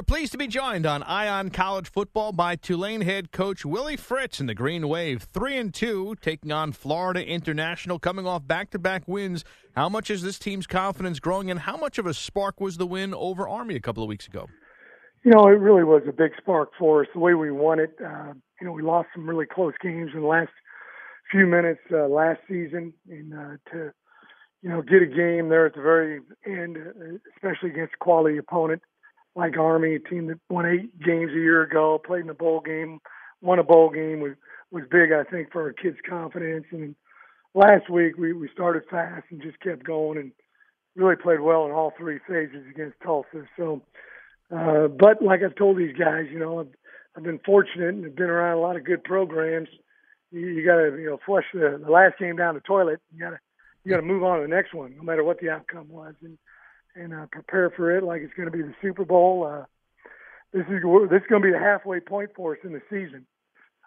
We're 0.00 0.04
pleased 0.04 0.32
to 0.32 0.38
be 0.38 0.46
joined 0.46 0.86
on 0.86 1.02
Eye 1.02 1.28
on 1.28 1.50
College 1.50 1.90
Football 1.90 2.32
by 2.32 2.56
Tulane 2.56 3.02
head 3.02 3.32
coach 3.32 3.66
Willie 3.66 3.98
Fritz 3.98 4.40
in 4.40 4.46
the 4.46 4.54
Green 4.54 4.88
Wave. 4.88 5.24
Three 5.24 5.58
and 5.58 5.74
two, 5.74 6.16
taking 6.22 6.50
on 6.50 6.72
Florida 6.72 7.22
International, 7.22 7.98
coming 7.98 8.26
off 8.26 8.46
back-to-back 8.46 9.02
wins. 9.06 9.44
How 9.76 9.90
much 9.90 10.08
is 10.08 10.22
this 10.22 10.38
team's 10.38 10.66
confidence 10.66 11.20
growing, 11.20 11.50
and 11.50 11.60
how 11.60 11.76
much 11.76 11.98
of 11.98 12.06
a 12.06 12.14
spark 12.14 12.62
was 12.62 12.78
the 12.78 12.86
win 12.86 13.12
over 13.12 13.46
Army 13.46 13.76
a 13.76 13.80
couple 13.80 14.02
of 14.02 14.08
weeks 14.08 14.26
ago? 14.26 14.46
You 15.22 15.32
know, 15.32 15.46
it 15.48 15.60
really 15.60 15.84
was 15.84 16.00
a 16.08 16.12
big 16.12 16.30
spark 16.38 16.70
for 16.78 17.02
us. 17.02 17.08
The 17.12 17.20
way 17.20 17.34
we 17.34 17.50
won 17.50 17.78
it, 17.78 17.94
uh, 18.02 18.32
you 18.58 18.66
know, 18.66 18.72
we 18.72 18.80
lost 18.80 19.08
some 19.14 19.28
really 19.28 19.44
close 19.44 19.74
games 19.82 20.12
in 20.14 20.22
the 20.22 20.26
last 20.26 20.52
few 21.30 21.46
minutes 21.46 21.82
uh, 21.92 22.08
last 22.08 22.40
season, 22.48 22.94
and 23.10 23.34
uh, 23.34 23.70
to 23.72 23.92
you 24.62 24.70
know 24.70 24.80
get 24.80 25.02
a 25.02 25.06
game 25.06 25.50
there 25.50 25.66
at 25.66 25.74
the 25.74 25.82
very 25.82 26.20
end, 26.46 26.78
uh, 26.78 27.18
especially 27.36 27.68
against 27.68 27.92
a 27.92 28.02
quality 28.02 28.38
opponent 28.38 28.80
like 29.36 29.56
Army, 29.56 29.94
a 29.94 29.98
team 29.98 30.26
that 30.26 30.40
won 30.48 30.66
eight 30.66 30.98
games 31.00 31.30
a 31.32 31.34
year 31.34 31.62
ago, 31.62 32.00
played 32.04 32.22
in 32.22 32.30
a 32.30 32.34
bowl 32.34 32.60
game, 32.60 33.00
won 33.40 33.58
a 33.58 33.64
bowl 33.64 33.90
game 33.90 34.20
was 34.20 34.34
was 34.70 34.84
big, 34.90 35.10
I 35.12 35.24
think, 35.24 35.50
for 35.50 35.62
our 35.62 35.72
kids' 35.72 35.98
confidence. 36.08 36.66
And 36.70 36.94
last 37.54 37.90
week 37.90 38.16
we 38.16 38.32
we 38.32 38.48
started 38.52 38.84
fast 38.90 39.26
and 39.30 39.42
just 39.42 39.60
kept 39.60 39.84
going 39.84 40.18
and 40.18 40.32
really 40.96 41.16
played 41.16 41.40
well 41.40 41.66
in 41.66 41.72
all 41.72 41.92
three 41.96 42.18
phases 42.26 42.64
against 42.68 43.00
Tulsa. 43.02 43.46
So, 43.56 43.82
uh, 44.54 44.88
but 44.88 45.22
like 45.22 45.42
I've 45.42 45.56
told 45.56 45.78
these 45.78 45.96
guys, 45.96 46.26
you 46.30 46.38
know, 46.38 46.60
I've, 46.60 46.74
I've 47.16 47.22
been 47.22 47.40
fortunate 47.44 47.94
and 47.94 48.04
have 48.04 48.16
been 48.16 48.30
around 48.30 48.58
a 48.58 48.60
lot 48.60 48.76
of 48.76 48.84
good 48.84 49.04
programs. 49.04 49.68
You, 50.30 50.46
you 50.46 50.64
got 50.64 50.76
to 50.76 50.96
you 51.00 51.10
know 51.10 51.18
flush 51.24 51.44
the, 51.52 51.80
the 51.82 51.90
last 51.90 52.18
game 52.18 52.36
down 52.36 52.54
the 52.54 52.60
toilet. 52.60 53.00
You 53.12 53.20
got 53.20 53.30
to 53.30 53.38
you 53.84 53.90
got 53.90 53.98
to 53.98 54.06
move 54.06 54.22
on 54.22 54.38
to 54.38 54.42
the 54.42 54.48
next 54.54 54.74
one, 54.74 54.94
no 54.96 55.02
matter 55.02 55.24
what 55.24 55.40
the 55.40 55.50
outcome 55.50 55.88
was. 55.88 56.14
And 56.22 56.38
and 56.94 57.14
uh, 57.14 57.26
prepare 57.30 57.70
for 57.70 57.96
it 57.96 58.04
like 58.04 58.22
it's 58.22 58.34
going 58.34 58.50
to 58.50 58.56
be 58.56 58.62
the 58.62 58.74
Super 58.82 59.04
Bowl. 59.04 59.46
Uh, 59.46 59.64
this 60.52 60.62
is 60.62 60.82
this 61.10 61.22
is 61.22 61.28
going 61.28 61.42
to 61.42 61.48
be 61.48 61.52
the 61.52 61.58
halfway 61.58 62.00
point 62.00 62.30
for 62.34 62.52
us 62.52 62.58
in 62.64 62.72
the 62.72 62.82
season. 62.90 63.26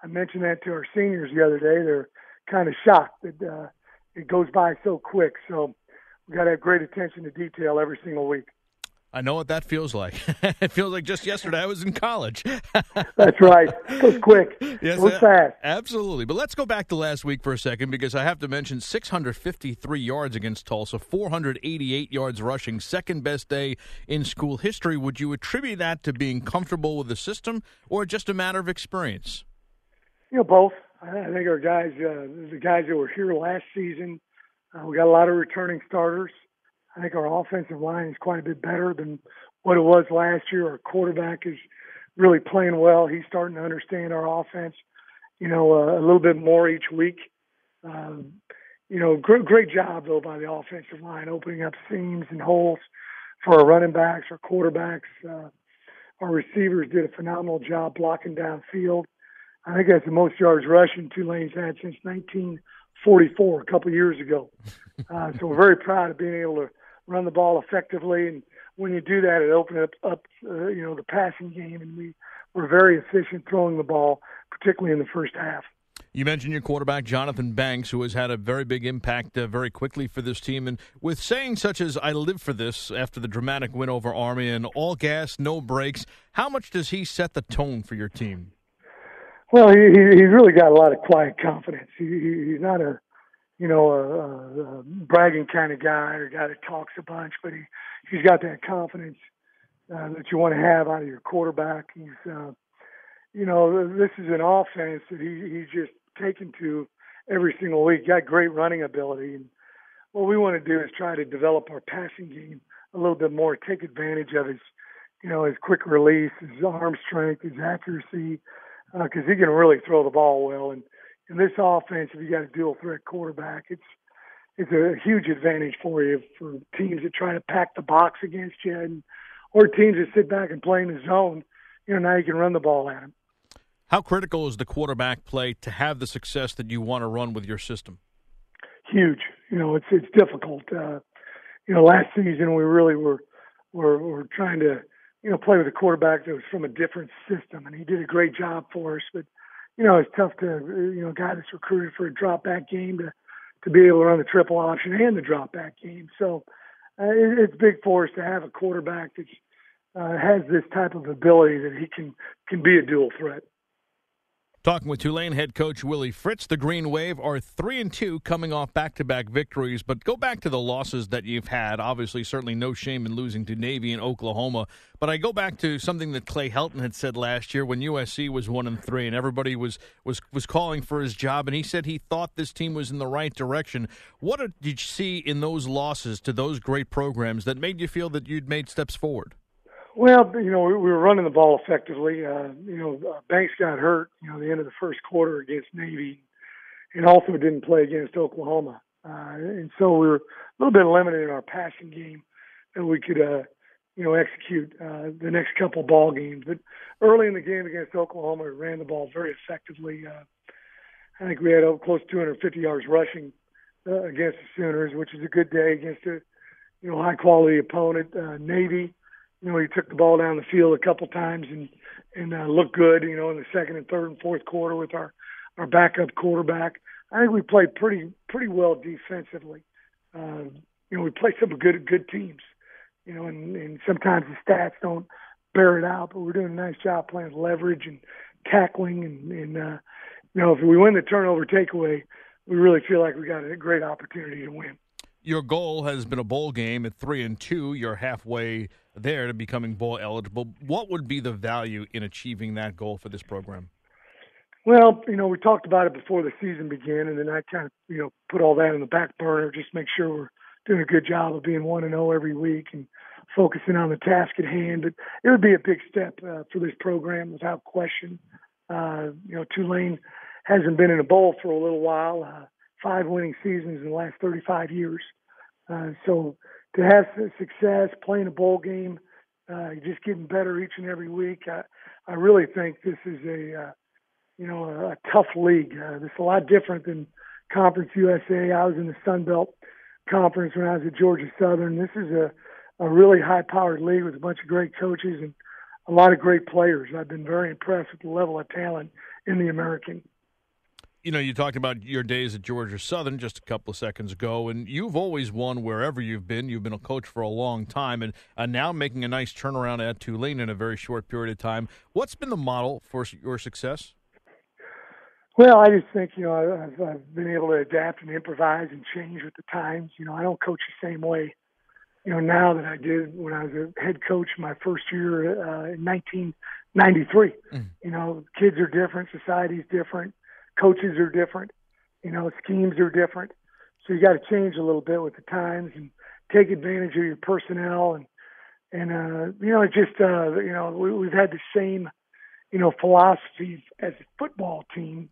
I 0.03 0.07
mentioned 0.07 0.43
that 0.43 0.63
to 0.63 0.71
our 0.71 0.85
seniors 0.93 1.31
the 1.33 1.45
other 1.45 1.59
day. 1.59 1.83
They're 1.83 2.09
kind 2.49 2.67
of 2.67 2.75
shocked 2.85 3.23
that 3.23 3.41
uh, 3.41 3.67
it 4.15 4.27
goes 4.27 4.47
by 4.53 4.73
so 4.83 4.97
quick. 4.97 5.33
So 5.49 5.75
we 6.27 6.35
got 6.35 6.45
to 6.45 6.51
have 6.51 6.61
great 6.61 6.81
attention 6.81 7.23
to 7.23 7.31
detail 7.31 7.79
every 7.79 7.99
single 8.03 8.27
week. 8.27 8.45
I 9.15 9.21
know 9.21 9.35
what 9.35 9.47
that 9.49 9.63
feels 9.63 9.93
like. 9.93 10.15
it 10.59 10.71
feels 10.71 10.91
like 10.91 11.03
just 11.03 11.25
yesterday 11.25 11.59
I 11.59 11.65
was 11.67 11.83
in 11.83 11.93
college. 11.93 12.43
That's 13.15 13.39
right. 13.39 13.69
It 13.89 14.01
was 14.01 14.17
quick. 14.17 14.57
Yes, 14.81 14.99
goes 14.99 15.19
fast. 15.19 15.53
Absolutely. 15.63 16.25
But 16.25 16.35
let's 16.35 16.55
go 16.55 16.65
back 16.65 16.87
to 16.87 16.95
last 16.95 17.23
week 17.23 17.43
for 17.43 17.53
a 17.53 17.57
second 17.59 17.91
because 17.91 18.15
I 18.15 18.23
have 18.23 18.39
to 18.39 18.47
mention 18.47 18.81
653 18.81 19.99
yards 19.99 20.35
against 20.35 20.65
Tulsa, 20.65 20.97
488 20.97 22.11
yards 22.11 22.41
rushing, 22.41 22.79
second 22.79 23.23
best 23.23 23.49
day 23.49 23.77
in 24.07 24.25
school 24.25 24.57
history. 24.57 24.97
Would 24.97 25.19
you 25.19 25.31
attribute 25.31 25.77
that 25.77 26.01
to 26.03 26.13
being 26.13 26.41
comfortable 26.41 26.97
with 26.97 27.07
the 27.07 27.15
system 27.15 27.61
or 27.89 28.07
just 28.07 28.29
a 28.29 28.33
matter 28.33 28.57
of 28.57 28.67
experience? 28.67 29.43
You 30.31 30.39
know, 30.39 30.43
both. 30.43 30.73
I 31.03 31.11
think 31.11 31.47
our 31.47 31.59
guys, 31.59 31.91
uh, 31.97 32.49
the 32.49 32.59
guys 32.59 32.85
that 32.87 32.95
were 32.95 33.11
here 33.13 33.33
last 33.35 33.65
season, 33.75 34.19
uh, 34.73 34.87
we 34.87 34.95
got 34.95 35.05
a 35.05 35.11
lot 35.11 35.29
of 35.29 35.35
returning 35.35 35.81
starters. 35.87 36.31
I 36.95 37.01
think 37.01 37.15
our 37.15 37.41
offensive 37.41 37.79
line 37.79 38.07
is 38.07 38.15
quite 38.19 38.39
a 38.39 38.43
bit 38.43 38.61
better 38.61 38.93
than 38.95 39.19
what 39.63 39.77
it 39.77 39.81
was 39.81 40.05
last 40.11 40.45
year. 40.51 40.67
Our 40.69 40.77
quarterback 40.77 41.45
is 41.45 41.57
really 42.17 42.39
playing 42.39 42.77
well. 42.77 43.07
He's 43.07 43.23
starting 43.27 43.55
to 43.55 43.63
understand 43.63 44.13
our 44.13 44.41
offense, 44.41 44.75
you 45.39 45.47
know, 45.47 45.73
uh, 45.73 45.99
a 45.99 46.01
little 46.01 46.19
bit 46.19 46.37
more 46.37 46.69
each 46.69 46.91
week. 46.91 47.17
Um, 47.83 48.33
you 48.89 48.99
know, 48.99 49.17
great, 49.17 49.45
great 49.45 49.69
job 49.69 50.05
though 50.05 50.21
by 50.21 50.37
the 50.37 50.51
offensive 50.51 51.01
line, 51.01 51.29
opening 51.29 51.63
up 51.63 51.73
seams 51.89 52.25
and 52.29 52.41
holes 52.41 52.79
for 53.43 53.59
our 53.59 53.65
running 53.65 53.91
backs, 53.91 54.27
our 54.29 54.37
quarterbacks. 54.37 55.01
Uh, 55.27 55.49
our 56.21 56.31
receivers 56.31 56.89
did 56.91 57.05
a 57.05 57.15
phenomenal 57.15 57.59
job 57.59 57.95
blocking 57.95 58.35
downfield. 58.35 59.05
I 59.65 59.75
think 59.75 59.87
that's 59.87 60.05
the 60.05 60.11
most 60.11 60.39
yards 60.39 60.65
rushing 60.67 61.09
Tulane's 61.09 61.53
had 61.53 61.75
since 61.81 61.95
1944, 62.03 63.61
a 63.61 63.65
couple 63.65 63.89
of 63.89 63.95
years 63.95 64.19
ago. 64.19 64.49
Uh, 65.09 65.31
so 65.39 65.47
we're 65.47 65.55
very 65.55 65.75
proud 65.75 66.11
of 66.11 66.19
being 66.19 66.39
able 66.39 66.55
to 66.55 66.69
run 67.07 67.25
the 67.25 67.31
ball 67.31 67.61
effectively. 67.61 68.27
And 68.27 68.43
when 68.75 68.93
you 68.93 69.01
do 69.01 69.21
that, 69.21 69.41
it 69.41 69.51
opens 69.51 69.79
up, 69.83 70.11
up 70.11 70.21
uh, 70.47 70.67
you 70.67 70.81
know, 70.81 70.95
the 70.95 71.03
passing 71.03 71.49
game, 71.51 71.81
and 71.81 71.97
we 71.97 72.13
were 72.53 72.67
very 72.67 72.97
efficient 72.97 73.45
throwing 73.49 73.77
the 73.77 73.83
ball, 73.83 74.21
particularly 74.51 74.93
in 74.93 74.99
the 74.99 75.09
first 75.13 75.33
half. 75.35 75.63
You 76.15 76.25
mentioned 76.25 76.51
your 76.51 76.61
quarterback, 76.61 77.05
Jonathan 77.05 77.53
Banks, 77.53 77.89
who 77.89 78.03
has 78.03 78.13
had 78.13 78.29
a 78.29 78.37
very 78.37 78.63
big 78.63 78.85
impact 78.85 79.35
uh, 79.35 79.47
very 79.47 79.71
quickly 79.71 80.07
for 80.07 80.21
this 80.21 80.39
team. 80.39 80.67
And 80.67 80.79
with 81.01 81.19
saying 81.19 81.55
such 81.55 81.81
as, 81.81 81.97
I 81.97 82.11
live 82.11 82.39
for 82.39 82.53
this 82.53 82.91
after 82.91 83.19
the 83.19 83.27
dramatic 83.27 83.73
win 83.73 83.89
over 83.89 84.13
Army 84.13 84.49
and 84.49 84.67
all 84.75 84.95
gas, 84.95 85.39
no 85.39 85.59
brakes, 85.59 86.05
how 86.33 86.49
much 86.49 86.69
does 86.69 86.91
he 86.91 87.03
set 87.03 87.33
the 87.33 87.41
tone 87.41 87.81
for 87.81 87.95
your 87.95 88.09
team? 88.09 88.51
Well, 89.51 89.69
he, 89.69 89.75
he's 89.75 90.29
really 90.29 90.53
got 90.53 90.71
a 90.71 90.75
lot 90.75 90.93
of 90.93 90.99
quiet 90.99 91.35
confidence. 91.39 91.89
He, 91.97 92.05
he's 92.05 92.61
not 92.61 92.79
a 92.79 92.99
you 93.59 93.67
know, 93.67 93.91
a, 93.91 94.79
a 94.79 94.83
bragging 94.83 95.47
kind 95.51 95.71
of 95.71 95.79
guy 95.79 96.15
or 96.15 96.25
a 96.25 96.31
guy 96.31 96.47
that 96.47 96.61
talks 96.67 96.93
a 96.97 97.03
bunch, 97.03 97.33
but 97.43 97.53
he 97.53 97.61
he's 98.09 98.25
got 98.25 98.41
that 98.41 98.61
confidence 98.61 99.17
uh, 99.93 100.09
that 100.09 100.25
you 100.31 100.37
want 100.37 100.53
to 100.53 100.61
have 100.61 100.87
out 100.87 101.01
of 101.01 101.07
your 101.07 101.19
quarterback. 101.19 101.89
He's, 101.93 102.31
uh, 102.31 102.51
you 103.33 103.45
know, 103.45 103.87
this 103.87 104.11
is 104.17 104.27
an 104.27 104.41
offense 104.41 105.03
that 105.11 105.19
he 105.19 105.49
he's 105.49 105.69
just 105.73 105.91
taken 106.21 106.51
to 106.59 106.87
every 107.29 107.55
single 107.59 107.83
week. 107.83 108.07
Got 108.07 108.25
great 108.25 108.51
running 108.51 108.83
ability, 108.83 109.35
and 109.35 109.45
what 110.11 110.27
we 110.27 110.37
want 110.37 110.63
to 110.63 110.69
do 110.69 110.79
is 110.79 110.89
try 110.97 111.15
to 111.15 111.25
develop 111.25 111.69
our 111.69 111.81
passing 111.81 112.29
game 112.29 112.61
a 112.93 112.97
little 112.97 113.15
bit 113.15 113.31
more, 113.31 113.55
take 113.55 113.81
advantage 113.83 114.33
of 114.33 114.47
his, 114.47 114.59
you 115.23 115.29
know, 115.29 115.45
his 115.45 115.55
quick 115.61 115.85
release, 115.85 116.31
his 116.39 116.63
arm 116.63 116.95
strength, 117.07 117.41
his 117.41 117.53
accuracy, 117.63 118.39
because 118.93 119.23
uh, 119.25 119.29
he 119.29 119.35
can 119.35 119.49
really 119.49 119.77
throw 119.85 120.03
the 120.03 120.11
ball 120.11 120.45
well 120.45 120.71
and 120.71 120.83
in 121.29 121.37
this 121.37 121.51
offense, 121.57 122.09
if 122.13 122.21
you 122.21 122.29
got 122.29 122.43
a 122.43 122.47
dual 122.47 122.77
threat 122.79 123.05
quarterback, 123.05 123.65
it's 123.69 123.81
it's 124.57 124.71
a 124.71 124.93
huge 125.03 125.27
advantage 125.27 125.75
for 125.81 126.03
you 126.03 126.21
for 126.37 126.53
teams 126.77 127.01
that 127.01 127.13
try 127.13 127.33
to 127.33 127.41
pack 127.41 127.75
the 127.75 127.81
box 127.81 128.19
against 128.23 128.57
you, 128.63 128.79
and 128.79 129.03
or 129.51 129.67
teams 129.67 129.95
that 129.95 130.07
sit 130.13 130.29
back 130.29 130.51
and 130.51 130.61
play 130.61 130.81
in 130.81 130.89
the 130.89 131.01
zone. 131.05 131.43
You 131.87 131.95
know, 131.95 131.99
now 131.99 132.17
you 132.17 132.23
can 132.23 132.35
run 132.35 132.53
the 132.53 132.59
ball 132.59 132.89
at 132.89 133.01
them. 133.01 133.13
How 133.87 134.01
critical 134.01 134.47
is 134.47 134.57
the 134.57 134.65
quarterback 134.65 135.25
play 135.25 135.53
to 135.61 135.71
have 135.71 135.99
the 135.99 136.07
success 136.07 136.53
that 136.55 136.69
you 136.69 136.81
want 136.81 137.01
to 137.01 137.07
run 137.07 137.33
with 137.33 137.45
your 137.45 137.57
system? 137.57 137.99
Huge. 138.91 139.19
You 139.49 139.57
know, 139.57 139.75
it's 139.75 139.85
it's 139.91 140.07
difficult. 140.17 140.63
Uh, 140.71 140.99
you 141.67 141.73
know, 141.73 141.83
last 141.83 142.07
season 142.15 142.55
we 142.55 142.63
really 142.63 142.95
were 142.95 143.19
were 143.71 143.97
were 143.97 144.27
trying 144.35 144.59
to 144.59 144.81
you 145.23 145.31
know 145.31 145.37
play 145.37 145.57
with 145.57 145.67
a 145.67 145.71
quarterback 145.71 146.25
that 146.25 146.33
was 146.33 146.43
from 146.51 146.63
a 146.63 146.67
different 146.67 147.09
system, 147.27 147.65
and 147.65 147.75
he 147.75 147.83
did 147.83 148.01
a 148.01 148.05
great 148.05 148.35
job 148.35 148.65
for 148.71 148.97
us, 148.97 149.03
but 149.13 149.25
you 149.77 149.83
know, 149.83 149.97
it's 149.97 150.09
tough 150.15 150.31
to, 150.39 150.45
you 150.95 151.01
know, 151.01 151.09
a 151.09 151.13
guy 151.13 151.35
that's 151.35 151.53
recruited 151.53 151.93
for 151.95 152.05
a 152.05 152.13
drop 152.13 152.43
back 152.43 152.69
game 152.69 152.99
to, 152.99 153.13
to 153.63 153.69
be 153.69 153.87
able 153.87 153.99
to 153.99 154.05
run 154.05 154.19
the 154.19 154.23
triple 154.23 154.57
option 154.57 154.93
and 154.93 155.17
the 155.17 155.21
drop 155.21 155.51
back 155.51 155.75
game. 155.81 156.09
So 156.19 156.43
uh, 156.99 157.05
it, 157.05 157.39
it's 157.39 157.55
big 157.57 157.75
for 157.83 158.05
us 158.05 158.11
to 158.15 158.23
have 158.23 158.43
a 158.43 158.49
quarterback 158.49 159.11
that 159.15 159.25
uh, 159.99 160.17
has 160.17 160.41
this 160.49 160.63
type 160.73 160.95
of 160.95 161.07
ability 161.07 161.59
that 161.59 161.77
he 161.79 161.87
can, 161.87 162.13
can 162.47 162.61
be 162.61 162.77
a 162.77 162.81
dual 162.81 163.09
threat. 163.17 163.43
Talking 164.63 164.87
with 164.87 165.01
Tulane 165.01 165.33
head 165.33 165.55
coach 165.55 165.83
Willie 165.83 166.11
Fritz, 166.11 166.47
the 166.47 166.55
Green 166.55 166.89
Wave 166.89 167.19
are 167.19 167.37
three 167.41 167.81
and 167.81 167.91
two, 167.91 168.21
coming 168.21 168.53
off 168.53 168.73
back-to-back 168.73 169.27
victories. 169.27 169.83
But 169.83 170.05
go 170.05 170.15
back 170.15 170.39
to 170.39 170.49
the 170.49 170.57
losses 170.57 171.09
that 171.09 171.25
you've 171.25 171.49
had. 171.49 171.81
Obviously, 171.81 172.23
certainly 172.23 172.55
no 172.55 172.73
shame 172.73 173.05
in 173.05 173.13
losing 173.13 173.43
to 173.47 173.57
Navy 173.57 173.91
and 173.91 174.01
Oklahoma. 174.01 174.67
But 175.01 175.09
I 175.09 175.17
go 175.17 175.33
back 175.33 175.57
to 175.57 175.79
something 175.79 176.13
that 176.13 176.25
Clay 176.25 176.49
Helton 176.49 176.79
had 176.79 176.95
said 176.95 177.17
last 177.17 177.53
year 177.53 177.65
when 177.65 177.81
USC 177.81 178.29
was 178.29 178.49
one 178.49 178.65
and 178.65 178.81
three, 178.81 179.05
and 179.05 179.13
everybody 179.13 179.53
was 179.57 179.79
was 180.05 180.21
was 180.31 180.45
calling 180.45 180.81
for 180.81 181.01
his 181.01 181.13
job, 181.13 181.49
and 181.49 181.55
he 181.55 181.61
said 181.61 181.85
he 181.85 181.97
thought 181.97 182.37
this 182.37 182.53
team 182.53 182.73
was 182.73 182.89
in 182.89 182.99
the 182.99 183.05
right 183.05 183.35
direction. 183.35 183.89
What 184.21 184.39
did 184.39 184.53
you 184.61 184.77
see 184.77 185.17
in 185.17 185.41
those 185.41 185.67
losses 185.67 186.21
to 186.21 186.31
those 186.31 186.61
great 186.61 186.89
programs 186.89 187.43
that 187.43 187.57
made 187.57 187.81
you 187.81 187.89
feel 187.89 188.09
that 188.11 188.29
you'd 188.29 188.47
made 188.47 188.69
steps 188.69 188.95
forward? 188.95 189.33
Well, 189.95 190.31
you 190.35 190.49
know, 190.49 190.63
we 190.63 190.73
were 190.73 190.97
running 190.97 191.23
the 191.23 191.29
ball 191.29 191.59
effectively. 191.61 192.25
Uh, 192.25 192.49
you 192.65 192.77
know, 192.77 192.99
uh, 193.07 193.19
Banks 193.29 193.53
got 193.59 193.77
hurt, 193.77 194.09
you 194.23 194.29
know, 194.29 194.39
the 194.39 194.49
end 194.49 194.59
of 194.59 194.65
the 194.65 194.71
first 194.79 194.99
quarter 195.03 195.39
against 195.39 195.67
Navy, 195.73 196.23
and 196.95 197.05
also 197.05 197.33
didn't 197.33 197.63
play 197.63 197.83
against 197.83 198.17
Oklahoma. 198.17 198.81
Uh, 199.05 199.35
and 199.35 199.69
so 199.77 199.95
we 199.97 200.07
were 200.07 200.15
a 200.15 200.19
little 200.57 200.71
bit 200.71 200.85
limited 200.85 201.23
in 201.23 201.29
our 201.29 201.43
passing 201.43 201.91
game 201.91 202.23
that 202.75 202.85
we 202.85 202.99
could, 202.99 203.21
uh, 203.21 203.43
you 203.95 204.03
know, 204.03 204.15
execute 204.15 204.73
uh, 204.81 205.11
the 205.21 205.29
next 205.29 205.49
couple 205.59 205.83
ball 205.83 206.11
games. 206.11 206.43
But 206.47 206.57
early 206.99 207.27
in 207.27 207.35
the 207.35 207.41
game 207.41 207.67
against 207.67 207.93
Oklahoma, 207.93 208.45
we 208.45 208.49
ran 208.49 208.79
the 208.79 208.85
ball 208.85 209.11
very 209.13 209.35
effectively. 209.47 210.05
Uh, 210.07 210.23
I 211.19 211.27
think 211.27 211.39
we 211.39 211.51
had 211.51 211.63
close 211.83 212.01
to 212.01 212.07
250 212.07 212.59
yards 212.59 212.87
rushing 212.87 213.31
uh, 213.87 214.03
against 214.05 214.37
the 214.39 214.47
Sooners, 214.57 214.93
which 214.95 215.13
is 215.13 215.23
a 215.23 215.27
good 215.27 215.51
day 215.51 215.73
against 215.73 216.03
a, 216.07 216.19
you 216.81 216.89
know, 216.89 216.99
high 216.99 217.15
quality 217.15 217.59
opponent. 217.59 218.15
Uh, 218.15 218.37
Navy 218.39 218.95
you 219.43 219.51
know, 219.51 219.59
he 219.59 219.67
took 219.67 219.89
the 219.89 219.95
ball 219.95 220.17
down 220.17 220.37
the 220.37 220.43
field 220.49 220.73
a 220.73 220.83
couple 220.83 221.05
times 221.07 221.47
and 221.49 221.69
and 222.15 222.33
uh, 222.33 222.45
looked 222.47 222.75
good. 222.75 223.03
You 223.03 223.17
know, 223.17 223.29
in 223.29 223.37
the 223.37 223.45
second 223.53 223.75
and 223.75 223.87
third 223.87 224.09
and 224.09 224.19
fourth 224.19 224.45
quarter 224.45 224.75
with 224.75 224.93
our 224.93 225.13
our 225.57 225.67
backup 225.67 226.15
quarterback. 226.15 226.81
I 227.11 227.19
think 227.19 227.31
we 227.31 227.41
played 227.41 227.75
pretty 227.75 228.11
pretty 228.29 228.47
well 228.47 228.75
defensively. 228.75 229.63
Uh, 230.15 230.45
you 230.89 230.97
know, 230.97 231.03
we 231.03 231.11
played 231.11 231.33
some 231.39 231.57
good 231.57 231.85
good 231.85 232.07
teams. 232.07 232.41
You 233.05 233.13
know, 233.15 233.25
and, 233.25 233.57
and 233.57 233.79
sometimes 233.85 234.25
the 234.27 234.51
stats 234.51 234.71
don't 234.81 235.05
bear 235.53 235.77
it 235.77 235.83
out. 235.83 236.11
But 236.13 236.21
we're 236.21 236.31
doing 236.31 236.45
a 236.45 236.49
nice 236.49 236.75
job 236.81 237.09
playing 237.09 237.33
leverage 237.33 237.85
and 237.85 237.99
tackling, 238.49 239.03
and, 239.03 239.31
and 239.31 239.57
uh, 239.57 239.77
you 240.33 240.41
know, 240.41 240.55
if 240.55 240.63
we 240.63 240.77
win 240.77 240.93
the 240.93 241.01
turnover 241.01 241.45
takeaway, 241.45 242.03
we 242.47 242.55
really 242.55 242.79
feel 242.87 243.01
like 243.01 243.15
we 243.17 243.27
got 243.27 243.43
a 243.43 243.57
great 243.57 243.83
opportunity 243.83 244.45
to 244.45 244.51
win. 244.51 244.77
Your 245.23 245.41
goal 245.41 245.85
has 245.85 246.05
been 246.05 246.19
a 246.19 246.23
bowl 246.23 246.51
game 246.51 246.85
at 246.85 246.93
three 246.95 247.23
and 247.23 247.39
two. 247.39 247.73
You're 247.73 247.95
halfway 247.95 248.67
there 248.95 249.27
to 249.27 249.33
becoming 249.33 249.75
bowl 249.75 249.97
eligible. 249.97 250.49
What 250.65 250.91
would 250.91 251.07
be 251.07 251.21
the 251.21 251.31
value 251.31 251.85
in 251.93 252.03
achieving 252.03 252.55
that 252.55 252.75
goal 252.75 252.97
for 252.97 253.07
this 253.07 253.23
program? 253.23 253.69
Well, 254.65 255.01
you 255.07 255.15
know, 255.15 255.27
we 255.27 255.37
talked 255.37 255.65
about 255.65 255.87
it 255.87 255.93
before 255.93 256.23
the 256.23 256.31
season 256.41 256.67
began, 256.69 257.07
and 257.07 257.17
then 257.17 257.29
I 257.29 257.41
kind 257.51 257.65
of, 257.65 257.71
you 257.87 257.97
know, 257.97 258.11
put 258.29 258.41
all 258.41 258.55
that 258.55 258.73
in 258.73 258.81
the 258.81 258.87
back 258.87 259.17
burner, 259.17 259.51
just 259.51 259.73
make 259.73 259.87
sure 259.95 260.09
we're 260.09 260.29
doing 260.65 260.81
a 260.81 260.85
good 260.85 261.05
job 261.07 261.35
of 261.35 261.43
being 261.43 261.63
one 261.63 261.83
and 261.83 261.91
zero 261.91 262.07
oh 262.07 262.11
every 262.11 262.35
week 262.35 262.67
and 262.73 262.87
focusing 263.35 263.75
on 263.75 263.89
the 263.89 263.97
task 263.97 264.31
at 264.39 264.45
hand. 264.45 264.83
But 264.83 264.93
it 265.23 265.29
would 265.29 265.41
be 265.41 265.53
a 265.53 265.59
big 265.59 265.79
step 265.89 266.19
uh, 266.21 266.43
for 266.51 266.59
this 266.59 266.73
program, 266.79 267.31
without 267.31 267.63
question. 267.63 268.19
Uh, 268.69 269.07
you 269.27 269.35
know, 269.35 269.45
Tulane 269.55 269.99
hasn't 270.45 270.77
been 270.77 270.91
in 270.91 270.99
a 270.99 271.03
bowl 271.03 271.35
for 271.41 271.49
a 271.49 271.61
little 271.61 271.81
while. 271.81 272.23
Uh, 272.23 272.45
five 272.83 273.07
winning 273.07 273.33
seasons 273.41 273.81
in 273.81 273.89
the 273.89 273.95
last 273.95 274.15
35 274.21 274.69
years. 274.69 275.01
Uh, 275.69 275.91
so 276.05 276.35
to 276.75 276.81
have 276.83 277.05
success 277.39 277.89
playing 278.03 278.27
a 278.27 278.31
bowl 278.31 278.57
game, 278.57 278.99
uh, 279.51 279.69
just 279.83 280.03
getting 280.03 280.25
better 280.25 280.59
each 280.59 280.73
and 280.77 280.87
every 280.87 281.09
week, 281.09 281.43
I, 281.47 281.61
I 282.07 282.15
really 282.15 282.45
think 282.45 282.77
this 282.83 282.97
is 283.05 283.19
a 283.25 283.61
uh, 283.61 283.71
you 284.37 284.47
know 284.47 284.65
a, 284.65 284.89
a 284.89 284.97
tough 285.11 285.27
league. 285.35 285.73
Uh, 285.77 285.97
is 285.97 286.11
a 286.19 286.23
lot 286.23 286.47
different 286.47 286.85
than 286.85 287.07
Conference 287.51 287.91
USA. 287.95 288.51
I 288.51 288.65
was 288.65 288.75
in 288.77 288.87
the 288.87 288.95
Sun 289.05 289.23
Belt 289.23 289.53
Conference 290.09 290.55
when 290.55 290.67
I 290.67 290.77
was 290.77 290.87
at 290.87 290.97
Georgia 290.97 291.31
Southern. 291.39 291.77
This 291.77 291.89
is 291.95 292.11
a 292.11 292.31
a 292.79 292.89
really 292.89 293.21
high-powered 293.21 293.81
league 293.81 294.03
with 294.03 294.15
a 294.15 294.19
bunch 294.19 294.39
of 294.41 294.47
great 294.47 294.71
coaches 294.77 295.19
and 295.21 295.33
a 295.87 295.91
lot 295.91 296.11
of 296.11 296.19
great 296.19 296.47
players. 296.47 296.89
I've 296.97 297.07
been 297.07 297.23
very 297.23 297.51
impressed 297.51 297.91
with 297.91 298.01
the 298.01 298.09
level 298.09 298.39
of 298.39 298.49
talent 298.49 298.91
in 299.27 299.37
the 299.37 299.49
American 299.49 300.01
you 301.03 301.11
know, 301.11 301.19
you 301.19 301.33
talked 301.33 301.57
about 301.57 301.83
your 301.83 302.01
days 302.01 302.33
at 302.33 302.41
Georgia 302.41 302.79
Southern 302.79 303.17
just 303.17 303.37
a 303.37 303.41
couple 303.41 303.71
of 303.71 303.77
seconds 303.77 304.13
ago, 304.13 304.47
and 304.47 304.69
you've 304.69 304.95
always 304.95 305.33
won 305.33 305.61
wherever 305.61 305.99
you've 305.99 306.25
been. 306.25 306.47
You've 306.47 306.63
been 306.63 306.73
a 306.73 306.79
coach 306.79 307.05
for 307.05 307.21
a 307.21 307.27
long 307.27 307.65
time, 307.65 308.01
and 308.01 308.13
uh, 308.37 308.45
now 308.45 308.71
making 308.71 309.03
a 309.03 309.09
nice 309.09 309.33
turnaround 309.33 309.87
at 309.87 309.99
Tulane 309.99 310.39
in 310.39 310.49
a 310.49 310.55
very 310.55 310.77
short 310.77 311.09
period 311.09 311.29
of 311.29 311.37
time. 311.37 311.67
What's 311.91 312.15
been 312.15 312.29
the 312.29 312.37
model 312.37 312.81
for 312.89 313.05
your 313.21 313.37
success? 313.37 313.93
Well, 315.37 315.59
I 315.59 315.67
just 315.67 315.87
think 315.93 316.11
you 316.15 316.23
know 316.23 316.35
I've, 316.35 316.81
I've 316.81 317.15
been 317.15 317.29
able 317.29 317.49
to 317.49 317.55
adapt 317.55 318.01
and 318.01 318.09
improvise 318.09 318.69
and 318.71 318.85
change 318.95 319.23
with 319.23 319.33
the 319.35 319.43
times. 319.51 319.91
You 319.99 320.05
know, 320.05 320.13
I 320.13 320.23
don't 320.23 320.41
coach 320.41 320.61
the 320.81 320.87
same 320.87 321.01
way, 321.01 321.35
you 322.05 322.13
know, 322.13 322.21
now 322.21 322.53
that 322.53 322.65
I 322.65 322.77
did 322.77 323.13
when 323.13 323.33
I 323.33 323.43
was 323.43 323.51
a 323.53 323.81
head 323.83 323.99
coach 324.07 324.29
my 324.37 324.53
first 324.63 324.85
year 324.89 325.31
uh, 325.31 325.73
in 325.73 325.83
1993. 325.83 327.33
Mm. 327.51 327.65
You 327.83 327.91
know, 327.91 328.23
kids 328.39 328.57
are 328.57 328.67
different, 328.67 329.09
society's 329.11 329.65
different 329.69 330.13
coaches 330.59 330.97
are 330.97 331.09
different, 331.09 331.51
you 332.03 332.11
know, 332.11 332.31
schemes 332.43 332.79
are 332.79 332.89
different. 332.89 333.31
So 333.85 333.93
you 333.93 334.01
got 334.01 334.13
to 334.13 334.19
change 334.29 334.55
a 334.55 334.63
little 334.63 334.81
bit 334.81 335.01
with 335.01 335.15
the 335.15 335.21
times 335.23 335.71
and 335.75 335.89
take 336.31 336.49
advantage 336.49 336.95
of 336.95 337.03
your 337.03 337.17
personnel 337.17 337.95
and 337.95 338.05
and 338.71 338.91
uh, 338.91 339.25
you 339.39 339.53
know, 339.53 339.65
just 339.67 339.99
uh, 340.01 340.31
you 340.39 340.51
know, 340.51 340.71
we, 340.71 340.91
we've 340.91 341.13
had 341.13 341.31
the 341.31 341.39
same 341.55 341.89
you 342.51 342.59
know 342.59 342.71
philosophy 342.79 343.63
as 343.79 343.93
a 343.99 344.05
football 344.17 344.63
team, 344.73 345.09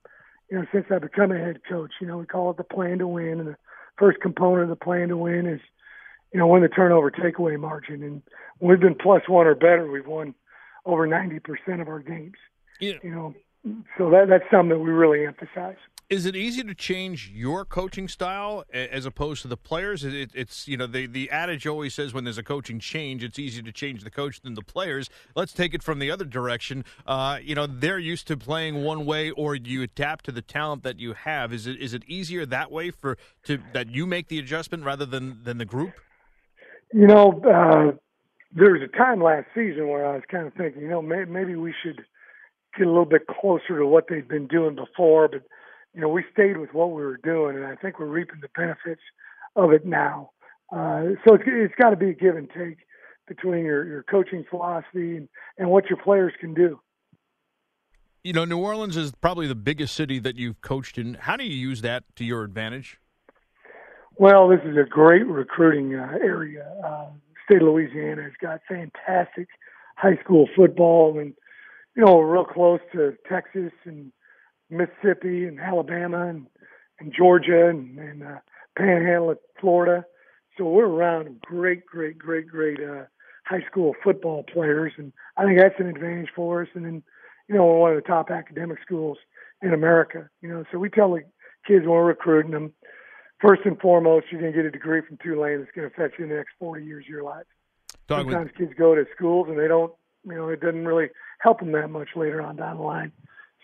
you 0.50 0.58
know, 0.58 0.66
since 0.74 0.86
I 0.90 0.98
become 0.98 1.32
a 1.32 1.38
head 1.38 1.62
coach. 1.70 1.92
You 2.02 2.08
know, 2.08 2.18
we 2.18 2.26
call 2.26 2.50
it 2.52 2.58
the 2.58 2.64
plan 2.64 2.98
to 3.00 3.08
win, 3.08 3.40
and 3.40 3.48
the 3.50 3.58
first 3.98 4.20
component 4.22 4.64
of 4.64 4.70
the 4.70 4.84
plan 4.84 5.10
to 5.10 5.18
win 5.18 5.46
is 5.46 5.62
you 6.32 6.40
know, 6.40 6.48
win 6.48 6.62
the 6.62 6.70
turnover 6.70 7.12
takeaway 7.12 7.60
margin. 7.60 8.04
And 8.04 8.22
we've 8.60 8.80
been 8.80 8.96
plus 8.96 9.24
one 9.28 9.48
or 9.48 9.56
better, 9.56 9.90
we've 9.90 10.08
won 10.08 10.34
over 10.86 11.08
90% 11.08 11.82
of 11.82 11.88
our 11.88 12.00
games. 12.00 12.38
Yeah. 12.80 12.94
You 13.04 13.12
know, 13.12 13.34
so 13.98 14.10
that 14.10 14.26
that's 14.30 14.44
something 14.52 14.70
that 14.70 14.80
we 14.80 14.90
really 14.90 15.26
emphasize. 15.26 15.78
Is 16.10 16.26
it 16.26 16.36
easy 16.36 16.62
to 16.64 16.74
change 16.74 17.32
your 17.34 17.64
coaching 17.64 18.10
style 18.10 18.66
as 18.74 19.06
opposed 19.06 19.44
to 19.44 19.48
the 19.48 19.56
players? 19.56 20.04
It, 20.04 20.32
it's 20.34 20.68
you 20.68 20.76
know 20.76 20.88
the 20.88 21.06
the 21.06 21.30
adage 21.30 21.66
always 21.66 21.94
says 21.94 22.14
when 22.14 22.24
there's 22.24 22.38
a 22.38 22.44
coaching 22.44 22.80
change, 22.80 23.24
it's 23.24 23.40
easier 23.40 23.64
to 23.64 23.72
change 23.72 24.04
the 24.04 24.10
coach 24.10 24.42
than 24.42 24.56
the 24.56 24.64
players. 24.64 25.10
Let's 25.36 25.54
take 25.54 25.74
it 25.74 25.84
from 25.84 26.00
the 26.00 26.12
other 26.12 26.26
direction. 26.26 26.84
Uh, 27.06 27.38
you 27.42 27.56
know 27.56 27.68
they're 27.68 28.00
used 28.00 28.28
to 28.28 28.36
playing 28.36 28.84
one 28.84 29.06
way, 29.06 29.30
or 29.32 29.56
you 29.56 29.84
adapt 29.84 30.26
to 30.26 30.32
the 30.32 30.42
talent 30.42 30.84
that 30.84 31.00
you 31.00 31.14
have. 31.14 31.54
Is 31.54 31.68
it 31.68 31.80
is 31.80 31.94
it 31.94 32.04
easier 32.08 32.46
that 32.48 32.72
way 32.72 32.92
for 32.92 33.18
to 33.44 33.60
that 33.74 33.90
you 33.90 34.06
make 34.06 34.28
the 34.28 34.40
adjustment 34.40 34.84
rather 34.84 35.06
than 35.06 35.44
than 35.44 35.60
the 35.60 35.66
group? 35.66 35.94
You 36.94 37.08
know, 37.08 37.42
uh, 37.46 37.96
there 38.54 38.72
was 38.74 38.82
a 38.82 38.98
time 38.98 39.24
last 39.24 39.46
season 39.56 39.88
where 39.88 40.06
I 40.06 40.16
was 40.16 40.24
kind 40.30 40.46
of 40.46 40.54
thinking, 40.56 40.82
you 40.82 40.90
know, 40.90 41.02
may, 41.02 41.24
maybe 41.24 41.56
we 41.56 41.74
should 41.82 42.04
get 42.78 42.88
a 42.88 42.90
little 42.90 43.06
bit 43.06 43.28
closer 43.28 43.78
to 43.78 43.86
what 43.86 44.06
they've 44.10 44.28
been 44.28 44.48
doing 44.48 44.76
before. 44.76 45.28
But 45.28 45.44
you 45.94 46.02
know, 46.02 46.10
we 46.10 46.24
stayed 46.32 46.58
with 46.58 46.74
what 46.74 46.92
we 46.92 47.02
were 47.02 47.18
doing, 47.18 47.58
and 47.58 47.66
I 47.66 47.76
think 47.76 48.00
we're 48.00 48.06
reaping 48.06 48.42
the 48.42 48.50
benefits 48.56 49.02
of 49.56 49.72
it 49.72 49.86
now. 49.86 50.32
Uh, 50.72 51.16
so 51.28 51.36
it's, 51.36 51.44
it's 51.48 51.74
got 51.82 51.90
to 51.90 51.98
be 51.98 52.12
a 52.12 52.14
give 52.14 52.38
and 52.38 52.50
take 52.50 52.78
between 53.28 53.66
your, 53.66 53.86
your 53.86 54.04
coaching 54.04 54.46
philosophy 54.50 55.18
and, 55.18 55.30
and 55.58 55.70
what 55.70 55.90
your 55.90 56.00
players 56.02 56.34
can 56.40 56.54
do. 56.54 56.80
You 58.24 58.34
know, 58.34 58.46
New 58.46 58.60
Orleans 58.60 58.96
is 58.96 59.12
probably 59.12 59.48
the 59.48 59.56
biggest 59.56 59.96
city 59.96 60.20
that 60.20 60.36
you've 60.38 60.62
coached 60.62 60.98
in. 60.98 61.16
How 61.16 61.36
do 61.36 61.44
you 61.44 61.56
use 61.56 61.82
that 61.82 62.04
to 62.18 62.24
your 62.24 62.44
advantage? 62.44 63.00
Well, 64.16 64.48
this 64.48 64.60
is 64.64 64.78
a 64.78 64.88
great 64.88 65.26
recruiting 65.26 65.96
uh, 65.96 66.18
area. 66.22 66.72
Uh, 66.86 67.08
state 67.46 67.62
of 67.62 67.68
Louisiana 67.68 68.24
has 68.24 68.34
got 68.40 68.62
fantastic 68.68 69.48
high 69.98 70.18
school 70.24 70.48
football, 70.56 71.20
and 71.20 71.34
you 71.96 72.06
know, 72.06 72.20
real 72.20 72.46
close 72.46 72.80
to 72.94 73.16
Texas 73.28 73.72
and 73.86 74.12
Mississippi 74.70 75.46
and 75.46 75.60
Alabama 75.60 76.28
and, 76.28 76.48
and 77.00 77.14
Georgia 77.16 77.68
and, 77.68 77.98
and 78.00 78.24
uh, 78.24 78.38
Panhandle 78.78 79.32
of 79.32 79.40
Florida. 79.60 80.06
So 80.58 80.66
we're 80.66 80.88
around 80.88 81.42
great, 81.42 81.86
great, 81.86 82.18
great, 82.18 82.48
great 82.48 82.80
uh, 82.80 83.04
high 83.46 83.66
school 83.70 83.94
football 84.04 84.44
players, 84.44 84.94
and 84.98 85.12
I 85.38 85.46
think 85.46 85.60
that's 85.60 85.80
an 85.80 85.88
advantage 85.88 86.30
for 86.36 86.62
us. 86.62 86.68
And 86.74 86.86
then, 86.86 87.04
you 87.48 87.56
know, 87.56 87.66
we're 87.66 87.80
one 87.80 87.92
of 87.92 88.04
the 88.04 88.08
top 88.08 88.30
academic 88.30 88.80
schools 88.82 89.18
in 89.62 89.74
America. 89.74 90.30
You 90.42 90.50
know, 90.50 90.64
so 90.72 90.78
we 90.78 90.90
tell 90.90 91.12
the 91.12 91.22
kids 91.68 91.82
when 91.82 91.92
we're 91.92 92.06
recruiting 92.06 92.52
them, 92.52 92.74
first 93.42 93.62
and 93.66 93.80
foremost, 93.80 94.28
you're 94.32 94.42
going 94.42 94.54
to 94.54 94.58
get 94.58 94.66
a 94.66 94.72
degree 94.72 95.02
from 95.06 95.18
Tulane 95.18 95.60
that's 95.60 95.72
going 95.76 95.90
to 95.90 95.94
affect 95.94 96.20
you 96.20 96.26
in 96.26 96.30
the 96.30 96.38
next 96.38 96.52
40 96.60 96.86
years 96.86 97.06
of 97.06 97.10
your 97.10 97.24
life. 97.24 97.46
Sometimes 98.08 98.52
with... 98.52 98.56
kids 98.56 98.74
go 98.78 98.96
to 98.96 99.06
schools 99.16 99.48
and 99.50 99.58
they 99.58 99.68
don't, 99.68 99.92
you 100.24 100.36
know, 100.36 100.50
it 100.50 100.62
doesn't 100.62 100.86
really 100.86 101.10
help 101.42 101.60
them 101.60 101.72
that 101.72 101.90
much 101.90 102.10
later 102.16 102.42
on 102.42 102.56
down 102.56 102.78
the 102.78 102.84
line. 102.84 103.12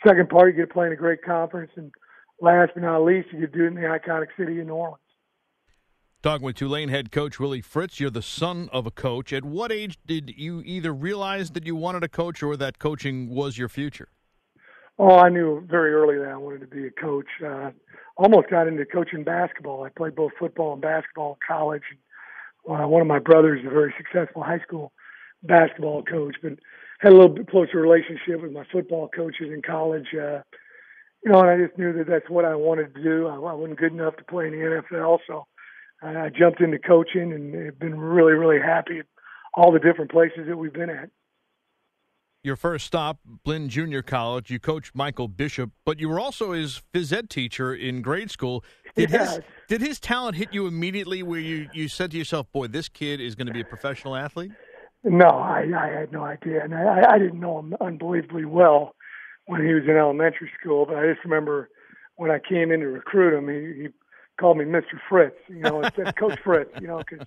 Second 0.06 0.30
part, 0.30 0.54
you 0.54 0.62
get 0.62 0.68
to 0.68 0.74
play 0.74 0.88
in 0.88 0.94
a 0.94 0.98
great 0.98 1.24
conference, 1.24 1.72
and 1.76 1.92
last 2.42 2.72
but 2.74 2.84
not 2.84 3.04
least, 3.04 3.30
you 3.32 3.40
get 3.40 3.54
to 3.54 3.58
do 3.58 3.64
it 3.66 3.68
in 3.68 3.76
the 3.76 3.82
iconic 3.82 4.28
city 4.38 4.60
of 4.60 4.68
New 4.68 4.74
Orleans. 4.74 5.02
Talking 6.24 6.46
with 6.46 6.56
Tulane 6.56 6.90
head 6.90 7.12
coach 7.12 7.40
Willie 7.40 7.62
Fritz, 7.62 8.00
you're 8.00 8.10
the 8.10 8.22
son 8.22 8.70
of 8.74 8.86
a 8.88 8.92
coach. 8.92 9.32
At 9.32 9.46
what 9.46 9.72
age 9.72 9.98
did 10.06 10.34
you 10.36 10.62
either 10.66 10.92
realize 10.92 11.52
that 11.52 11.66
you 11.66 11.76
wanted 11.76 12.02
to 12.02 12.10
coach 12.10 12.42
or 12.42 12.58
that 12.58 12.80
coaching 12.80 13.30
was 13.30 13.58
your 13.58 13.70
future? 13.70 14.10
Oh, 15.00 15.18
I 15.18 15.30
knew 15.30 15.66
very 15.70 15.94
early 15.94 16.18
that 16.18 16.30
I 16.30 16.38
wanted 16.38 16.62
to 16.62 16.68
be 16.68 16.88
a 16.88 16.92
coach. 16.92 17.28
Uh, 17.46 17.70
almost 18.18 18.50
got 18.50 18.68
into 18.68 18.84
coaching 18.86 19.24
basketball. 19.24 19.84
I 19.84 19.90
played 19.90 20.16
both 20.16 20.32
football 20.40 20.74
and 20.74 20.82
basketball 20.82 21.34
in 21.34 21.56
college. 21.56 21.84
And, 21.92 22.82
uh, 22.82 22.88
one 22.88 23.02
of 23.02 23.08
my 23.08 23.20
brothers 23.20 23.62
is 23.62 23.68
a 23.68 23.70
very 23.70 23.94
successful 23.96 24.44
high 24.44 24.60
school 24.60 24.92
basketball 25.44 26.04
coach, 26.04 26.36
but 26.42 26.54
had 27.00 27.12
a 27.12 27.16
little 27.16 27.30
bit 27.30 27.48
closer 27.48 27.80
relationship 27.80 28.42
with 28.42 28.52
my 28.52 28.66
football 28.72 29.10
coaches 29.14 29.50
in 29.54 29.62
college. 29.62 30.08
Uh, 30.14 30.42
you 31.24 31.32
know, 31.32 31.42
and 31.42 31.50
I 31.50 31.66
just 31.66 31.78
knew 31.78 31.94
that 31.94 32.08
that's 32.08 32.30
what 32.30 32.46
I 32.46 32.56
wanted 32.56 32.94
to 32.96 33.04
do. 33.04 33.28
I, 33.28 33.36
I 33.36 33.54
wasn't 33.54 33.80
good 33.80 33.92
enough 33.92 34.16
to 34.18 34.24
play 34.24 34.48
in 34.48 34.52
the 34.52 34.82
NFL, 34.94 35.20
so 35.28 35.46
I, 36.02 36.26
I 36.26 36.30
jumped 36.30 36.62
into 36.62 36.80
coaching 36.80 37.34
and 37.34 37.66
have 37.66 37.80
been 37.80 38.00
really, 38.00 38.34
really 38.34 38.60
happy 38.60 39.00
at 39.00 39.06
all 39.54 39.72
the 39.72 39.80
different 39.80 40.12
places 40.12 40.48
that 40.48 40.58
we've 40.58 40.74
been 40.74 40.90
at. 40.90 41.10
Your 42.44 42.56
first 42.56 42.86
stop, 42.86 43.20
Blinn 43.44 43.68
Junior 43.68 44.02
College. 44.02 44.50
You 44.50 44.60
coached 44.60 44.96
Michael 44.96 45.28
Bishop, 45.28 45.72
but 45.86 46.00
you 46.00 46.08
were 46.08 46.20
also 46.20 46.52
his 46.52 46.82
phys 46.94 47.12
ed 47.12 47.30
teacher 47.30 47.74
in 47.74 48.02
grade 48.02 48.32
school. 48.32 48.64
Did 48.96 49.12
yes. 49.12 49.36
his 49.36 49.44
did 49.68 49.82
his 49.82 50.00
talent 50.00 50.38
hit 50.38 50.54
you 50.54 50.66
immediately, 50.66 51.24
where 51.24 51.40
you 51.40 51.68
you 51.74 51.90
said 51.90 52.12
to 52.12 52.18
yourself, 52.18 52.50
"Boy, 52.54 52.68
this 52.68 52.88
kid 52.88 53.20
is 53.20 53.36
going 53.36 53.48
to 53.48 53.54
be 53.54 53.62
a 53.62 53.66
professional 53.66 54.16
athlete"? 54.16 54.52
No, 55.04 55.28
I, 55.28 55.66
I 55.78 56.00
had 56.00 56.12
no 56.12 56.24
idea, 56.24 56.64
and 56.64 56.74
I, 56.74 57.04
I 57.14 57.20
didn't 57.20 57.40
know 57.40 57.60
him 57.60 57.76
unbelievably 57.80 58.46
well 58.46 58.96
when 59.46 59.66
he 59.66 59.74
was 59.74 59.84
in 59.84 59.96
elementary 59.96 60.52
school. 60.60 60.86
But 60.86 60.98
I 60.98 61.08
just 61.08 61.24
remember 61.24 61.70
when 62.16 62.32
I 62.32 62.40
came 62.40 62.72
in 62.72 62.82
to 62.82 62.88
recruit 62.88 63.38
him, 63.38 63.48
he, 63.48 63.84
he 63.84 63.88
called 64.40 64.58
me 64.58 64.66
Mr. 64.66 65.00
Fritz, 65.08 65.38
you 65.48 65.60
know, 65.60 65.82
instead 65.82 66.08
of 66.08 66.16
Coach 66.16 66.40
Fritz, 66.44 66.72
you 66.82 66.88
know, 66.88 66.98
because 67.00 67.26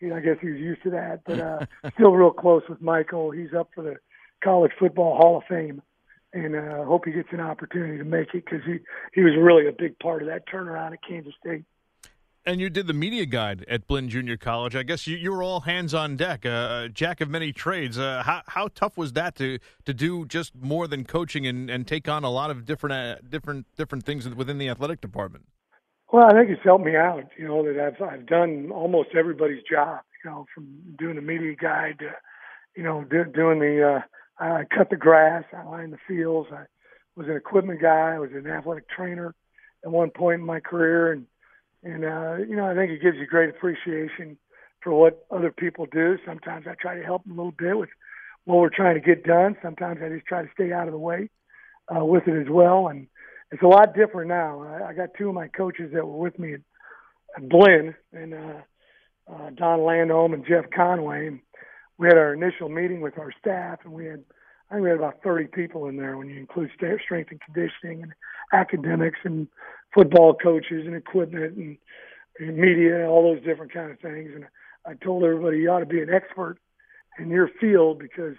you 0.00 0.08
know, 0.08 0.16
I 0.16 0.20
guess 0.20 0.36
he 0.40 0.50
was 0.50 0.60
used 0.60 0.82
to 0.84 0.90
that. 0.90 1.22
But 1.24 1.40
uh, 1.40 1.66
still 1.94 2.12
real 2.12 2.30
close 2.30 2.62
with 2.68 2.80
Michael. 2.80 3.30
He's 3.30 3.54
up 3.58 3.70
for 3.74 3.82
the 3.82 3.96
College 4.44 4.72
Football 4.78 5.16
Hall 5.16 5.38
of 5.38 5.44
Fame, 5.48 5.82
and 6.32 6.54
uh, 6.54 6.84
hope 6.84 7.06
he 7.06 7.12
gets 7.12 7.28
an 7.32 7.40
opportunity 7.40 7.98
to 7.98 8.04
make 8.04 8.34
it 8.34 8.44
because 8.44 8.60
he 8.66 8.78
he 9.14 9.22
was 9.22 9.32
really 9.38 9.66
a 9.66 9.72
big 9.72 9.98
part 9.98 10.22
of 10.22 10.28
that 10.28 10.46
turnaround 10.46 10.92
at 10.92 11.02
Kansas 11.06 11.34
State. 11.40 11.64
And 12.48 12.60
you 12.60 12.70
did 12.70 12.86
the 12.86 12.92
media 12.92 13.26
guide 13.26 13.64
at 13.66 13.88
Blinn 13.88 14.08
Junior 14.08 14.36
College. 14.36 14.76
I 14.76 14.84
guess 14.84 15.08
you, 15.08 15.16
you 15.16 15.32
were 15.32 15.42
all 15.42 15.62
hands 15.62 15.92
on 15.92 16.16
deck, 16.16 16.46
uh, 16.46 16.86
jack 16.86 17.20
of 17.20 17.28
many 17.28 17.52
trades. 17.52 17.98
Uh, 17.98 18.22
how, 18.24 18.42
how 18.46 18.68
tough 18.72 18.96
was 18.96 19.14
that 19.14 19.34
to, 19.34 19.58
to 19.84 19.92
do 19.92 20.24
just 20.26 20.54
more 20.54 20.86
than 20.86 21.04
coaching 21.04 21.44
and, 21.44 21.68
and 21.68 21.88
take 21.88 22.08
on 22.08 22.22
a 22.22 22.30
lot 22.30 22.52
of 22.52 22.64
different 22.64 22.92
uh, 22.92 23.16
different 23.28 23.66
different 23.76 24.06
things 24.06 24.28
within 24.28 24.58
the 24.58 24.68
athletic 24.68 25.00
department? 25.00 25.46
Well, 26.12 26.24
I 26.24 26.34
think 26.34 26.50
it's 26.50 26.62
helped 26.62 26.84
me 26.84 26.94
out. 26.94 27.24
You 27.36 27.48
know 27.48 27.64
that 27.64 27.80
I've 27.80 28.00
I've 28.00 28.26
done 28.26 28.70
almost 28.72 29.08
everybody's 29.18 29.64
job. 29.68 30.02
You 30.24 30.30
know, 30.30 30.46
from 30.54 30.68
doing 30.96 31.16
the 31.16 31.22
media 31.22 31.56
guide 31.60 31.98
to, 31.98 32.12
you 32.76 32.84
know, 32.84 33.02
do, 33.10 33.24
doing 33.24 33.58
the 33.58 33.96
uh, 33.96 34.00
I 34.38 34.62
cut 34.72 34.90
the 34.90 34.96
grass, 34.96 35.42
I 35.52 35.64
lined 35.64 35.92
the 35.92 35.98
fields. 36.06 36.48
I 36.52 36.66
was 37.16 37.26
an 37.26 37.36
equipment 37.36 37.82
guy. 37.82 38.14
I 38.14 38.20
was 38.20 38.30
an 38.32 38.46
athletic 38.46 38.88
trainer 38.88 39.34
at 39.84 39.90
one 39.90 40.10
point 40.10 40.40
in 40.40 40.46
my 40.46 40.60
career, 40.60 41.10
and 41.10 41.26
and 41.86 42.04
uh, 42.04 42.36
you 42.48 42.56
know 42.56 42.66
I 42.66 42.74
think 42.74 42.90
it 42.90 43.02
gives 43.02 43.16
you 43.16 43.26
great 43.26 43.50
appreciation 43.50 44.36
for 44.82 44.92
what 44.92 45.24
other 45.30 45.52
people 45.52 45.86
do. 45.86 46.16
Sometimes 46.26 46.66
I 46.68 46.74
try 46.74 46.96
to 46.96 47.04
help 47.04 47.24
them 47.24 47.32
a 47.32 47.36
little 47.36 47.54
bit 47.56 47.76
with 47.76 47.88
what 48.44 48.58
we're 48.58 48.70
trying 48.70 48.94
to 48.94 49.00
get 49.00 49.24
done. 49.24 49.56
Sometimes 49.62 50.00
I 50.02 50.08
just 50.08 50.26
try 50.26 50.42
to 50.42 50.48
stay 50.54 50.72
out 50.72 50.88
of 50.88 50.92
the 50.92 50.98
way 50.98 51.28
uh, 51.94 52.04
with 52.04 52.26
it 52.26 52.40
as 52.40 52.48
well. 52.48 52.88
And 52.88 53.06
it's 53.50 53.62
a 53.62 53.66
lot 53.66 53.94
different 53.94 54.28
now. 54.28 54.62
I, 54.62 54.90
I 54.90 54.92
got 54.92 55.10
two 55.18 55.28
of 55.28 55.34
my 55.34 55.48
coaches 55.48 55.90
that 55.92 56.06
were 56.06 56.18
with 56.18 56.38
me 56.38 56.54
at, 56.54 56.60
at 57.36 57.48
Blinn, 57.48 57.94
and 58.12 58.34
uh, 58.34 58.60
uh, 59.32 59.50
Don 59.54 59.80
Landome 59.80 60.34
and 60.34 60.46
Jeff 60.46 60.64
Conway. 60.74 61.26
And 61.26 61.40
we 61.98 62.06
had 62.06 62.16
our 62.16 62.34
initial 62.34 62.68
meeting 62.68 63.00
with 63.00 63.18
our 63.18 63.32
staff, 63.40 63.80
and 63.84 63.92
we 63.92 64.06
had 64.06 64.24
I 64.70 64.74
think 64.74 64.82
we 64.82 64.90
had 64.90 64.98
about 64.98 65.22
30 65.22 65.46
people 65.46 65.86
in 65.86 65.96
there 65.96 66.16
when 66.16 66.28
you 66.28 66.40
include 66.40 66.70
strength 66.74 67.30
and 67.30 67.40
conditioning 67.40 68.02
and 68.02 68.12
academics 68.52 69.18
and 69.22 69.46
football 69.94 70.34
coaches 70.34 70.86
and 70.86 70.94
equipment 70.94 71.56
and, 71.56 71.78
media 72.38 72.96
and 72.96 73.06
all 73.06 73.34
those 73.34 73.42
different 73.44 73.72
kind 73.72 73.90
of 73.90 73.98
things. 74.00 74.30
And 74.34 74.44
I 74.86 74.92
told 75.02 75.24
everybody 75.24 75.58
you 75.58 75.70
ought 75.70 75.80
to 75.80 75.86
be 75.86 76.02
an 76.02 76.10
expert 76.10 76.58
in 77.18 77.30
your 77.30 77.48
field 77.60 77.98
because 77.98 78.36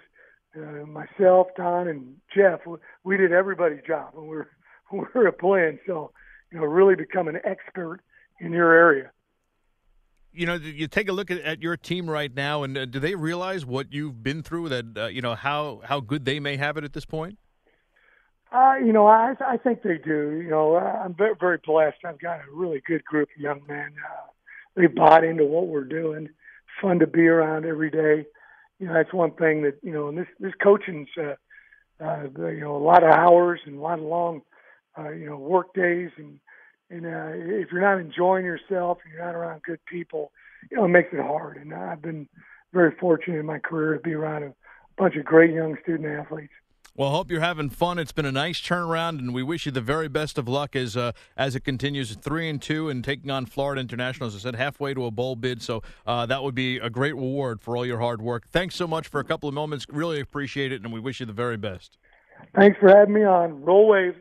uh, 0.56 0.86
myself, 0.86 1.48
Don, 1.56 1.88
and 1.88 2.14
Jeff, 2.34 2.60
we 3.02 3.16
did 3.16 3.32
everybody's 3.32 3.82
job 3.84 4.10
when 4.14 4.28
we 4.28 4.36
were 4.36 4.48
when 4.90 5.06
we 5.14 5.20
were 5.20 5.32
playing. 5.32 5.78
So, 5.86 6.12
you 6.52 6.58
know, 6.58 6.64
really 6.64 6.94
become 6.94 7.28
an 7.28 7.40
expert 7.44 8.00
in 8.40 8.52
your 8.52 8.72
area 8.72 9.10
you 10.32 10.46
know, 10.46 10.54
you 10.54 10.86
take 10.86 11.08
a 11.08 11.12
look 11.12 11.30
at, 11.30 11.38
at 11.40 11.62
your 11.62 11.76
team 11.76 12.08
right 12.08 12.34
now, 12.34 12.62
and 12.62 12.76
uh, 12.76 12.84
do 12.84 13.00
they 13.00 13.14
realize 13.14 13.66
what 13.66 13.92
you've 13.92 14.22
been 14.22 14.42
through? 14.42 14.68
That 14.68 14.84
uh, 14.96 15.06
you 15.06 15.20
know 15.20 15.34
how 15.34 15.80
how 15.84 16.00
good 16.00 16.24
they 16.24 16.38
may 16.38 16.56
have 16.56 16.76
it 16.76 16.84
at 16.84 16.92
this 16.92 17.04
point. 17.04 17.38
Uh, 18.50 18.74
you 18.84 18.92
know, 18.92 19.06
I 19.06 19.34
I 19.46 19.56
think 19.58 19.82
they 19.82 19.98
do. 19.98 20.40
You 20.42 20.50
know, 20.50 20.76
I'm 20.76 21.14
very 21.14 21.34
very 21.38 21.58
blessed. 21.64 21.98
I've 22.04 22.20
got 22.20 22.40
a 22.40 22.50
really 22.52 22.82
good 22.86 23.04
group 23.04 23.28
of 23.34 23.40
young 23.40 23.60
men. 23.68 23.92
Uh, 24.04 24.26
they 24.74 24.86
bought 24.86 25.24
into 25.24 25.44
what 25.44 25.66
we're 25.66 25.84
doing. 25.84 26.28
Fun 26.80 26.98
to 27.00 27.06
be 27.06 27.26
around 27.26 27.66
every 27.66 27.90
day. 27.90 28.26
You 28.78 28.86
know, 28.86 28.94
that's 28.94 29.12
one 29.12 29.32
thing 29.32 29.62
that 29.62 29.78
you 29.82 29.92
know. 29.92 30.08
And 30.08 30.16
this 30.16 30.28
this 30.40 30.54
coaching's 30.62 31.08
uh, 31.18 31.34
uh, 32.02 32.24
you 32.36 32.60
know 32.60 32.76
a 32.76 32.84
lot 32.84 33.02
of 33.02 33.10
hours 33.10 33.60
and 33.66 33.76
a 33.78 33.80
lot 33.80 33.98
of 33.98 34.04
long 34.04 34.42
uh, 34.98 35.10
you 35.10 35.26
know 35.26 35.36
work 35.36 35.74
days 35.74 36.10
and 36.16 36.40
and 36.90 37.04
uh, 37.04 37.32
if 37.34 37.70
you're 37.70 37.82
not 37.82 38.00
enjoying 38.00 38.44
yourself 38.44 38.98
and 39.04 39.12
you're 39.12 39.24
not 39.24 39.34
around 39.34 39.62
good 39.62 39.80
people, 39.84 40.32
you 40.70 40.76
know, 40.76 40.86
it 40.86 40.88
makes 40.88 41.12
it 41.12 41.20
hard. 41.20 41.58
And 41.58 41.74
I've 41.74 42.00
been 42.00 42.28
very 42.72 42.94
fortunate 42.98 43.40
in 43.40 43.46
my 43.46 43.58
career 43.58 43.94
to 43.94 44.00
be 44.00 44.14
around 44.14 44.44
a 44.44 44.54
bunch 44.96 45.16
of 45.16 45.24
great 45.24 45.52
young 45.52 45.76
student 45.82 46.06
athletes. 46.06 46.52
Well, 46.98 47.10
hope 47.10 47.30
you're 47.30 47.38
having 47.38 47.70
fun. 47.70 48.00
It's 48.00 48.10
been 48.10 48.26
a 48.26 48.32
nice 48.32 48.60
turnaround, 48.60 49.20
and 49.20 49.32
we 49.32 49.44
wish 49.44 49.66
you 49.66 49.70
the 49.70 49.80
very 49.80 50.08
best 50.08 50.36
of 50.36 50.48
luck 50.48 50.74
as 50.74 50.96
uh, 50.96 51.12
as 51.36 51.54
it 51.54 51.60
continues 51.60 52.12
three 52.16 52.48
and 52.48 52.60
two 52.60 52.88
and 52.88 53.04
taking 53.04 53.30
on 53.30 53.46
Florida 53.46 53.80
International. 53.80 54.26
As 54.26 54.34
I 54.34 54.40
said, 54.40 54.56
halfway 54.56 54.94
to 54.94 55.04
a 55.04 55.12
bowl 55.12 55.36
bid, 55.36 55.62
so 55.62 55.80
uh, 56.08 56.26
that 56.26 56.42
would 56.42 56.56
be 56.56 56.78
a 56.78 56.90
great 56.90 57.14
reward 57.14 57.60
for 57.60 57.76
all 57.76 57.86
your 57.86 58.00
hard 58.00 58.20
work. 58.20 58.48
Thanks 58.50 58.74
so 58.74 58.88
much 58.88 59.06
for 59.06 59.20
a 59.20 59.24
couple 59.24 59.48
of 59.48 59.54
moments. 59.54 59.86
Really 59.88 60.18
appreciate 60.18 60.72
it, 60.72 60.82
and 60.82 60.92
we 60.92 60.98
wish 60.98 61.20
you 61.20 61.26
the 61.26 61.32
very 61.32 61.56
best. 61.56 61.98
Thanks 62.56 62.76
for 62.80 62.88
having 62.88 63.14
me 63.14 63.22
on. 63.22 63.62
Roll 63.62 63.86
Wave. 63.86 64.20